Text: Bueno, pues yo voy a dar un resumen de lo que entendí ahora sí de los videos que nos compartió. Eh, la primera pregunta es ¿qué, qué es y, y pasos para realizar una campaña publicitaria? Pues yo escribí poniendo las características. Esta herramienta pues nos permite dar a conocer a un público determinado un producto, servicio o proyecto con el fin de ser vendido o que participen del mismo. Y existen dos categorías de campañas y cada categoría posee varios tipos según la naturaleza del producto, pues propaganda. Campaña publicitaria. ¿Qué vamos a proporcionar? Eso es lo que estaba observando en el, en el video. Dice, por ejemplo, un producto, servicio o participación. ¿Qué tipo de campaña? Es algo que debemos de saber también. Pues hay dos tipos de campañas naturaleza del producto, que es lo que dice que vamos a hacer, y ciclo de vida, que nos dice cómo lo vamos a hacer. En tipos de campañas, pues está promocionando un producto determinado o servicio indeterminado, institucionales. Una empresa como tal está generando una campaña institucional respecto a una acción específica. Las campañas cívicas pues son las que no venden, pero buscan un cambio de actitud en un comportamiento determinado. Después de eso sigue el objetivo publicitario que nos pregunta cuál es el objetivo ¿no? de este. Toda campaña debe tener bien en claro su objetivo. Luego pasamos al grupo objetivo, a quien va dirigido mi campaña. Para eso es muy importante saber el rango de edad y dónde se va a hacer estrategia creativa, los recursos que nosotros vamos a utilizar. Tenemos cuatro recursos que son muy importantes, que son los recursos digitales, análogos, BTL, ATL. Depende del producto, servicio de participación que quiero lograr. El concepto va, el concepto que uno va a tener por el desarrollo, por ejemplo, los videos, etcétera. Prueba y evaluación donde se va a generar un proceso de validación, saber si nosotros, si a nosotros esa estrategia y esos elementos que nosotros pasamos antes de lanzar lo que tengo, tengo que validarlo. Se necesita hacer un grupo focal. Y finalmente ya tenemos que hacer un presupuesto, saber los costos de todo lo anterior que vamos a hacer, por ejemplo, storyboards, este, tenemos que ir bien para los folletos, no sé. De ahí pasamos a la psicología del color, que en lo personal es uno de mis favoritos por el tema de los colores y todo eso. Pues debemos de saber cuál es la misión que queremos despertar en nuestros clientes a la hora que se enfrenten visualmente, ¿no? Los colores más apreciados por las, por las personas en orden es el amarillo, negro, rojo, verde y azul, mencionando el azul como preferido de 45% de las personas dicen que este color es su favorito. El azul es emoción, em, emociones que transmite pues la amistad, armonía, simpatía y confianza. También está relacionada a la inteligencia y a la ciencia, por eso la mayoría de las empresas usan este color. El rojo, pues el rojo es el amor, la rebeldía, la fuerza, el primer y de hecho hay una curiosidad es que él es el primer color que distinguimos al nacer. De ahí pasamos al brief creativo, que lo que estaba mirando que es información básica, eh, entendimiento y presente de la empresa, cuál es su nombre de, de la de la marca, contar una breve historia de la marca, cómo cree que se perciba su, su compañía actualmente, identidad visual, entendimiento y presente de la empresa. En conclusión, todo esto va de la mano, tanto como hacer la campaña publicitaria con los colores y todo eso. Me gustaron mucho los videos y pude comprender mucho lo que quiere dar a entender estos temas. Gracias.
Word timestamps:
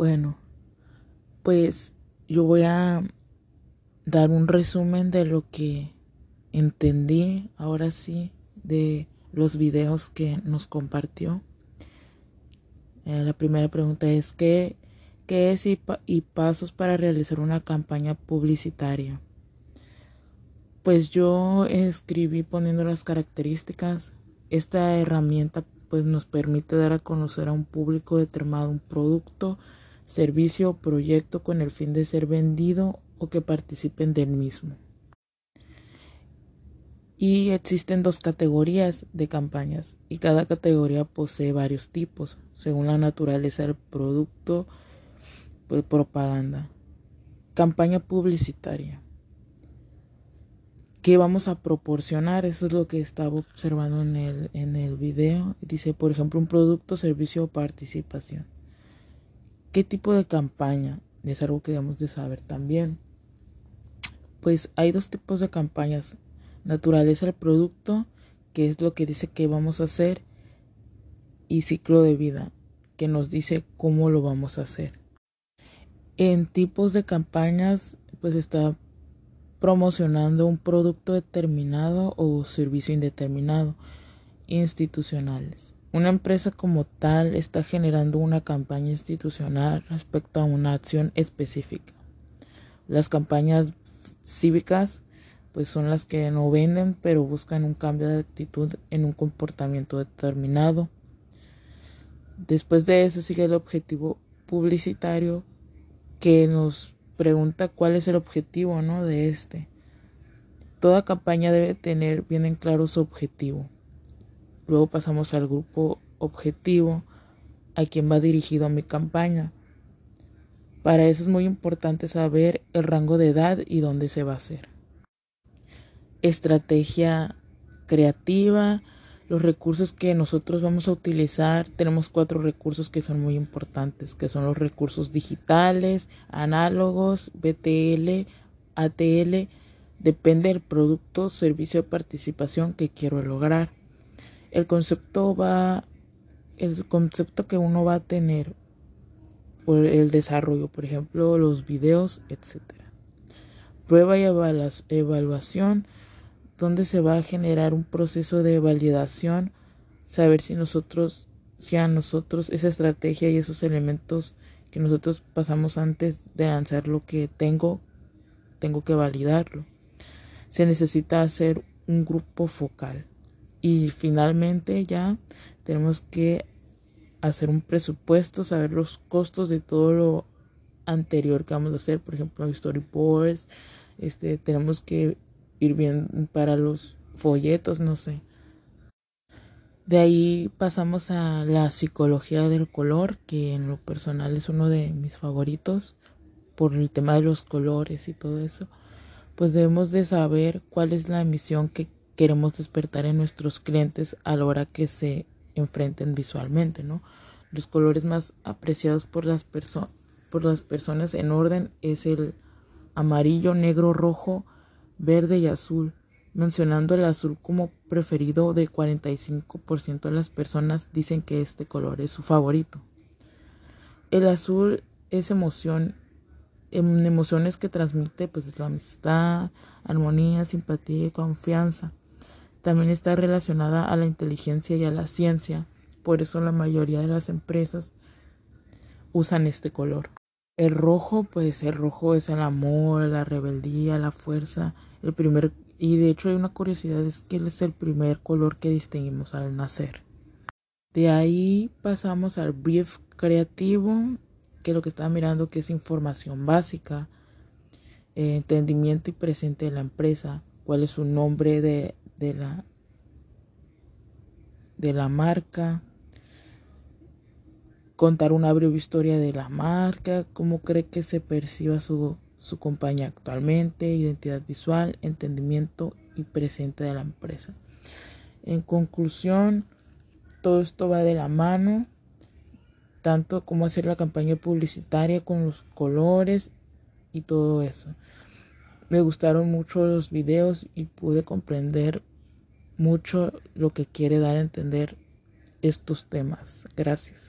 Bueno, 0.00 0.38
pues 1.42 1.92
yo 2.26 2.44
voy 2.44 2.62
a 2.62 3.02
dar 4.06 4.30
un 4.30 4.48
resumen 4.48 5.10
de 5.10 5.26
lo 5.26 5.44
que 5.50 5.92
entendí 6.52 7.50
ahora 7.58 7.90
sí 7.90 8.32
de 8.54 9.08
los 9.34 9.58
videos 9.58 10.08
que 10.08 10.38
nos 10.42 10.68
compartió. 10.68 11.42
Eh, 13.04 13.24
la 13.24 13.34
primera 13.34 13.68
pregunta 13.68 14.06
es 14.06 14.32
¿qué, 14.32 14.76
qué 15.26 15.52
es 15.52 15.66
y, 15.66 15.78
y 16.06 16.22
pasos 16.22 16.72
para 16.72 16.96
realizar 16.96 17.38
una 17.38 17.60
campaña 17.62 18.14
publicitaria? 18.14 19.20
Pues 20.82 21.10
yo 21.10 21.66
escribí 21.66 22.42
poniendo 22.42 22.84
las 22.84 23.04
características. 23.04 24.14
Esta 24.48 24.96
herramienta 24.96 25.62
pues 25.90 26.06
nos 26.06 26.24
permite 26.24 26.76
dar 26.76 26.94
a 26.94 26.98
conocer 26.98 27.48
a 27.48 27.52
un 27.52 27.66
público 27.66 28.16
determinado 28.16 28.70
un 28.70 28.78
producto, 28.78 29.58
servicio 30.10 30.70
o 30.70 30.76
proyecto 30.76 31.44
con 31.44 31.60
el 31.62 31.70
fin 31.70 31.92
de 31.92 32.04
ser 32.04 32.26
vendido 32.26 32.98
o 33.18 33.28
que 33.28 33.40
participen 33.40 34.12
del 34.12 34.30
mismo. 34.30 34.76
Y 37.16 37.50
existen 37.50 38.02
dos 38.02 38.18
categorías 38.18 39.06
de 39.12 39.28
campañas 39.28 39.98
y 40.08 40.18
cada 40.18 40.46
categoría 40.46 41.04
posee 41.04 41.52
varios 41.52 41.90
tipos 41.90 42.38
según 42.54 42.86
la 42.88 42.98
naturaleza 42.98 43.62
del 43.62 43.76
producto, 43.76 44.66
pues 45.68 45.84
propaganda. 45.84 46.68
Campaña 47.54 48.00
publicitaria. 48.00 49.00
¿Qué 51.02 51.18
vamos 51.18 51.46
a 51.46 51.62
proporcionar? 51.62 52.46
Eso 52.46 52.66
es 52.66 52.72
lo 52.72 52.88
que 52.88 53.00
estaba 53.00 53.38
observando 53.38 54.02
en 54.02 54.16
el, 54.16 54.50
en 54.54 54.74
el 54.74 54.96
video. 54.96 55.54
Dice, 55.60 55.94
por 55.94 56.10
ejemplo, 56.10 56.40
un 56.40 56.46
producto, 56.46 56.96
servicio 56.96 57.44
o 57.44 57.46
participación. 57.46 58.46
¿Qué 59.72 59.84
tipo 59.84 60.12
de 60.12 60.24
campaña? 60.24 60.98
Es 61.22 61.42
algo 61.42 61.60
que 61.60 61.70
debemos 61.72 61.98
de 61.98 62.08
saber 62.08 62.40
también. 62.40 62.98
Pues 64.40 64.70
hay 64.74 64.90
dos 64.90 65.10
tipos 65.10 65.38
de 65.38 65.48
campañas 65.48 66.16
naturaleza 66.64 67.26
del 67.26 67.34
producto, 67.34 68.06
que 68.52 68.68
es 68.68 68.80
lo 68.80 68.94
que 68.94 69.06
dice 69.06 69.28
que 69.28 69.46
vamos 69.46 69.80
a 69.80 69.84
hacer, 69.84 70.22
y 71.48 71.62
ciclo 71.62 72.02
de 72.02 72.16
vida, 72.16 72.52
que 72.96 73.08
nos 73.08 73.30
dice 73.30 73.64
cómo 73.76 74.10
lo 74.10 74.22
vamos 74.22 74.58
a 74.58 74.62
hacer. 74.62 74.98
En 76.16 76.46
tipos 76.46 76.92
de 76.92 77.04
campañas, 77.04 77.96
pues 78.20 78.34
está 78.34 78.76
promocionando 79.58 80.46
un 80.46 80.58
producto 80.58 81.12
determinado 81.12 82.14
o 82.16 82.44
servicio 82.44 82.94
indeterminado, 82.94 83.74
institucionales. 84.46 85.74
Una 85.92 86.08
empresa 86.08 86.52
como 86.52 86.84
tal 86.84 87.34
está 87.34 87.64
generando 87.64 88.18
una 88.18 88.42
campaña 88.42 88.90
institucional 88.90 89.84
respecto 89.88 90.40
a 90.40 90.44
una 90.44 90.74
acción 90.74 91.10
específica. 91.16 91.92
Las 92.86 93.08
campañas 93.08 93.72
cívicas 94.24 95.02
pues 95.52 95.68
son 95.68 95.90
las 95.90 96.04
que 96.04 96.30
no 96.30 96.48
venden, 96.48 96.94
pero 97.00 97.24
buscan 97.24 97.64
un 97.64 97.74
cambio 97.74 98.08
de 98.08 98.20
actitud 98.20 98.74
en 98.90 99.04
un 99.04 99.12
comportamiento 99.12 99.98
determinado. 99.98 100.88
Después 102.36 102.86
de 102.86 103.04
eso 103.04 103.20
sigue 103.20 103.44
el 103.44 103.54
objetivo 103.54 104.16
publicitario 104.46 105.42
que 106.20 106.46
nos 106.46 106.94
pregunta 107.16 107.68
cuál 107.68 107.96
es 107.96 108.06
el 108.06 108.14
objetivo 108.14 108.80
¿no? 108.80 109.04
de 109.04 109.28
este. 109.28 109.66
Toda 110.78 111.04
campaña 111.04 111.50
debe 111.50 111.74
tener 111.74 112.22
bien 112.22 112.46
en 112.46 112.54
claro 112.54 112.86
su 112.86 113.00
objetivo. 113.00 113.68
Luego 114.70 114.86
pasamos 114.86 115.34
al 115.34 115.46
grupo 115.46 116.00
objetivo, 116.18 117.04
a 117.74 117.84
quien 117.84 118.10
va 118.10 118.20
dirigido 118.20 118.70
mi 118.70 118.82
campaña. 118.82 119.52
Para 120.82 121.04
eso 121.04 121.24
es 121.24 121.28
muy 121.28 121.44
importante 121.44 122.08
saber 122.08 122.62
el 122.72 122.84
rango 122.84 123.18
de 123.18 123.28
edad 123.28 123.58
y 123.66 123.80
dónde 123.80 124.08
se 124.08 124.22
va 124.22 124.32
a 124.32 124.36
hacer 124.36 124.70
estrategia 126.22 127.36
creativa, 127.86 128.82
los 129.28 129.42
recursos 129.42 129.92
que 129.92 130.14
nosotros 130.14 130.62
vamos 130.62 130.88
a 130.88 130.92
utilizar. 130.92 131.68
Tenemos 131.68 132.08
cuatro 132.08 132.40
recursos 132.40 132.90
que 132.90 133.00
son 133.00 133.20
muy 133.20 133.36
importantes, 133.36 134.14
que 134.14 134.28
son 134.28 134.44
los 134.44 134.58
recursos 134.58 135.12
digitales, 135.12 136.08
análogos, 136.28 137.30
BTL, 137.34 138.26
ATL. 138.74 139.48
Depende 139.98 140.48
del 140.48 140.60
producto, 140.60 141.28
servicio 141.28 141.82
de 141.82 141.88
participación 141.88 142.72
que 142.72 142.88
quiero 142.88 143.22
lograr. 143.22 143.79
El 144.50 144.66
concepto 144.66 145.34
va, 145.34 145.84
el 146.56 146.84
concepto 146.86 147.46
que 147.46 147.56
uno 147.56 147.84
va 147.84 147.94
a 147.94 148.00
tener 148.00 148.54
por 149.64 149.86
el 149.86 150.10
desarrollo, 150.10 150.68
por 150.68 150.84
ejemplo, 150.84 151.38
los 151.38 151.66
videos, 151.66 152.22
etcétera. 152.28 152.90
Prueba 153.86 154.18
y 154.18 154.22
evaluación 154.22 155.86
donde 156.58 156.84
se 156.84 157.00
va 157.00 157.16
a 157.16 157.22
generar 157.22 157.72
un 157.72 157.84
proceso 157.84 158.42
de 158.42 158.60
validación, 158.60 159.52
saber 160.04 160.40
si 160.40 160.54
nosotros, 160.54 161.26
si 161.58 161.76
a 161.76 161.88
nosotros 161.88 162.50
esa 162.50 162.68
estrategia 162.68 163.30
y 163.30 163.38
esos 163.38 163.62
elementos 163.62 164.36
que 164.70 164.78
nosotros 164.78 165.22
pasamos 165.32 165.78
antes 165.78 166.20
de 166.34 166.46
lanzar 166.46 166.86
lo 166.86 167.04
que 167.04 167.28
tengo, 167.28 167.80
tengo 168.58 168.84
que 168.84 168.94
validarlo. 168.94 169.64
Se 170.50 170.66
necesita 170.66 171.22
hacer 171.22 171.64
un 171.86 172.04
grupo 172.04 172.46
focal. 172.46 173.06
Y 173.60 173.90
finalmente 173.90 174.84
ya 174.86 175.16
tenemos 175.64 176.00
que 176.00 176.46
hacer 177.20 177.50
un 177.50 177.60
presupuesto, 177.60 178.44
saber 178.44 178.72
los 178.72 178.98
costos 179.08 179.48
de 179.48 179.60
todo 179.60 179.92
lo 179.92 180.24
anterior 180.86 181.44
que 181.44 181.54
vamos 181.54 181.72
a 181.72 181.76
hacer, 181.76 182.00
por 182.00 182.14
ejemplo, 182.14 182.52
storyboards, 182.52 183.48
este, 183.98 184.38
tenemos 184.38 184.80
que 184.80 185.16
ir 185.58 185.74
bien 185.74 186.28
para 186.32 186.56
los 186.56 186.96
folletos, 187.14 187.80
no 187.80 187.96
sé. 187.96 188.20
De 189.86 189.98
ahí 189.98 190.50
pasamos 190.56 191.10
a 191.10 191.44
la 191.44 191.68
psicología 191.70 192.48
del 192.48 192.68
color, 192.70 193.18
que 193.26 193.54
en 193.54 193.66
lo 193.68 193.76
personal 193.76 194.36
es 194.36 194.48
uno 194.48 194.68
de 194.68 194.92
mis 194.92 195.18
favoritos 195.18 195.96
por 196.54 196.74
el 196.74 196.90
tema 196.90 197.14
de 197.14 197.22
los 197.22 197.42
colores 197.42 198.08
y 198.08 198.12
todo 198.12 198.38
eso. 198.38 198.68
Pues 199.34 199.52
debemos 199.52 199.90
de 199.90 200.04
saber 200.04 200.62
cuál 200.70 200.92
es 200.92 201.08
la 201.08 201.24
misión 201.24 201.68
que 201.68 201.88
queremos 202.20 202.52
despertar 202.52 203.06
en 203.06 203.16
nuestros 203.16 203.60
clientes 203.60 204.14
a 204.24 204.36
la 204.36 204.44
hora 204.44 204.66
que 204.66 204.86
se 204.86 205.24
enfrenten 205.54 206.14
visualmente, 206.14 206.82
¿no? 206.82 207.00
Los 207.50 207.66
colores 207.66 208.04
más 208.04 208.34
apreciados 208.44 209.06
por 209.06 209.24
las, 209.24 209.44
por 209.44 210.44
las 210.44 210.60
personas 210.60 211.14
en 211.14 211.30
orden 211.30 211.70
es 211.80 212.04
el 212.04 212.34
amarillo, 212.94 213.54
negro, 213.54 213.94
rojo, 213.94 214.44
verde 214.98 215.38
y 215.38 215.46
azul, 215.46 215.94
mencionando 216.34 216.94
el 216.94 217.06
azul 217.06 217.38
como 217.40 217.70
preferido 217.88 218.52
de 218.52 218.68
45% 218.68 220.00
de 220.02 220.10
las 220.10 220.28
personas 220.28 220.90
dicen 220.92 221.22
que 221.22 221.40
este 221.40 221.64
color 221.64 222.02
es 222.02 222.10
su 222.10 222.22
favorito. 222.22 222.82
El 224.10 224.26
azul 224.26 224.82
es 225.10 225.30
emoción, 225.30 225.94
em, 226.70 227.02
emociones 227.06 227.56
que 227.56 227.70
transmite 227.70 228.28
pues 228.28 228.58
la 228.58 228.66
amistad, 228.66 229.50
armonía, 229.84 230.44
simpatía 230.44 231.06
y 231.06 231.10
confianza. 231.12 231.94
También 232.62 232.90
está 232.90 233.16
relacionada 233.16 233.86
a 233.86 233.96
la 233.96 234.06
inteligencia 234.06 234.76
y 234.76 234.84
a 234.84 234.90
la 234.90 235.06
ciencia, 235.06 235.66
por 236.02 236.22
eso 236.22 236.40
la 236.40 236.52
mayoría 236.52 237.00
de 237.00 237.06
las 237.06 237.28
empresas 237.28 237.94
usan 239.12 239.46
este 239.46 239.70
color. 239.70 240.10
El 240.56 240.72
rojo, 240.72 241.24
pues 241.24 241.62
el 241.62 241.72
rojo 241.72 242.14
es 242.14 242.28
el 242.28 242.40
amor, 242.40 243.02
la 243.02 243.24
rebeldía, 243.24 243.98
la 243.98 244.10
fuerza, 244.10 244.74
el 245.02 245.14
primer 245.14 245.52
y 245.78 245.96
de 245.96 246.10
hecho 246.10 246.28
hay 246.28 246.34
una 246.34 246.50
curiosidad 246.50 247.00
es 247.06 247.22
que 247.22 247.36
él 247.36 247.46
es 247.46 247.62
el 247.62 247.72
primer 247.72 248.18
color 248.18 248.58
que 248.58 248.68
distinguimos 248.68 249.34
al 249.34 249.56
nacer. 249.56 250.02
De 250.92 251.08
ahí 251.08 251.70
pasamos 251.80 252.36
al 252.36 252.52
brief 252.52 252.98
creativo, 253.16 254.18
que 254.62 254.74
lo 254.74 254.82
que 254.82 254.90
estaba 254.90 255.08
mirando 255.08 255.48
que 255.48 255.60
es 255.60 255.70
información 255.70 256.44
básica, 256.44 257.08
eh, 258.14 258.36
entendimiento 258.36 259.08
y 259.08 259.14
presente 259.14 259.64
de 259.64 259.70
la 259.70 259.80
empresa, 259.80 260.42
cuál 260.70 260.84
es 260.84 260.92
su 260.92 261.04
nombre 261.04 261.60
de, 261.60 261.96
de 262.20 262.32
la 262.32 262.64
de 264.78 264.92
la 264.92 265.08
marca, 265.08 265.82
contar 267.96 268.30
una 268.30 268.52
breve 268.52 268.76
historia 268.76 269.18
de 269.18 269.32
la 269.32 269.48
marca, 269.48 270.24
cómo 270.32 270.60
cree 270.60 270.86
que 270.86 271.02
se 271.02 271.20
perciba 271.20 271.80
su, 271.80 272.18
su 272.38 272.60
compañía 272.60 273.08
actualmente, 273.08 273.92
identidad 273.92 274.42
visual, 274.46 274.96
entendimiento 275.02 275.92
y 276.14 276.22
presente 276.22 276.84
de 276.84 276.94
la 276.94 277.00
empresa. 277.00 277.52
En 278.44 278.60
conclusión, 278.60 279.64
todo 280.40 280.60
esto 280.60 280.88
va 280.88 280.98
de 280.98 281.14
la 281.14 281.26
mano, 281.26 281.86
tanto 283.02 283.44
como 283.44 283.66
hacer 283.66 283.86
la 283.86 283.96
campaña 283.96 284.36
publicitaria 284.36 285.20
con 285.20 285.46
los 285.46 285.64
colores 285.74 286.52
y 287.12 287.22
todo 287.22 287.64
eso. 287.64 287.88
Me 288.90 289.00
gustaron 289.00 289.50
mucho 289.50 289.86
los 289.86 290.10
videos 290.10 290.66
y 290.74 290.84
pude 290.84 291.22
comprender 291.22 292.02
mucho 292.76 293.32
lo 293.54 293.70
que 293.70 293.86
quiere 293.86 294.18
dar 294.18 294.36
a 294.36 294.40
entender 294.40 294.96
estos 295.62 296.06
temas. 296.06 296.64
Gracias. 296.76 297.16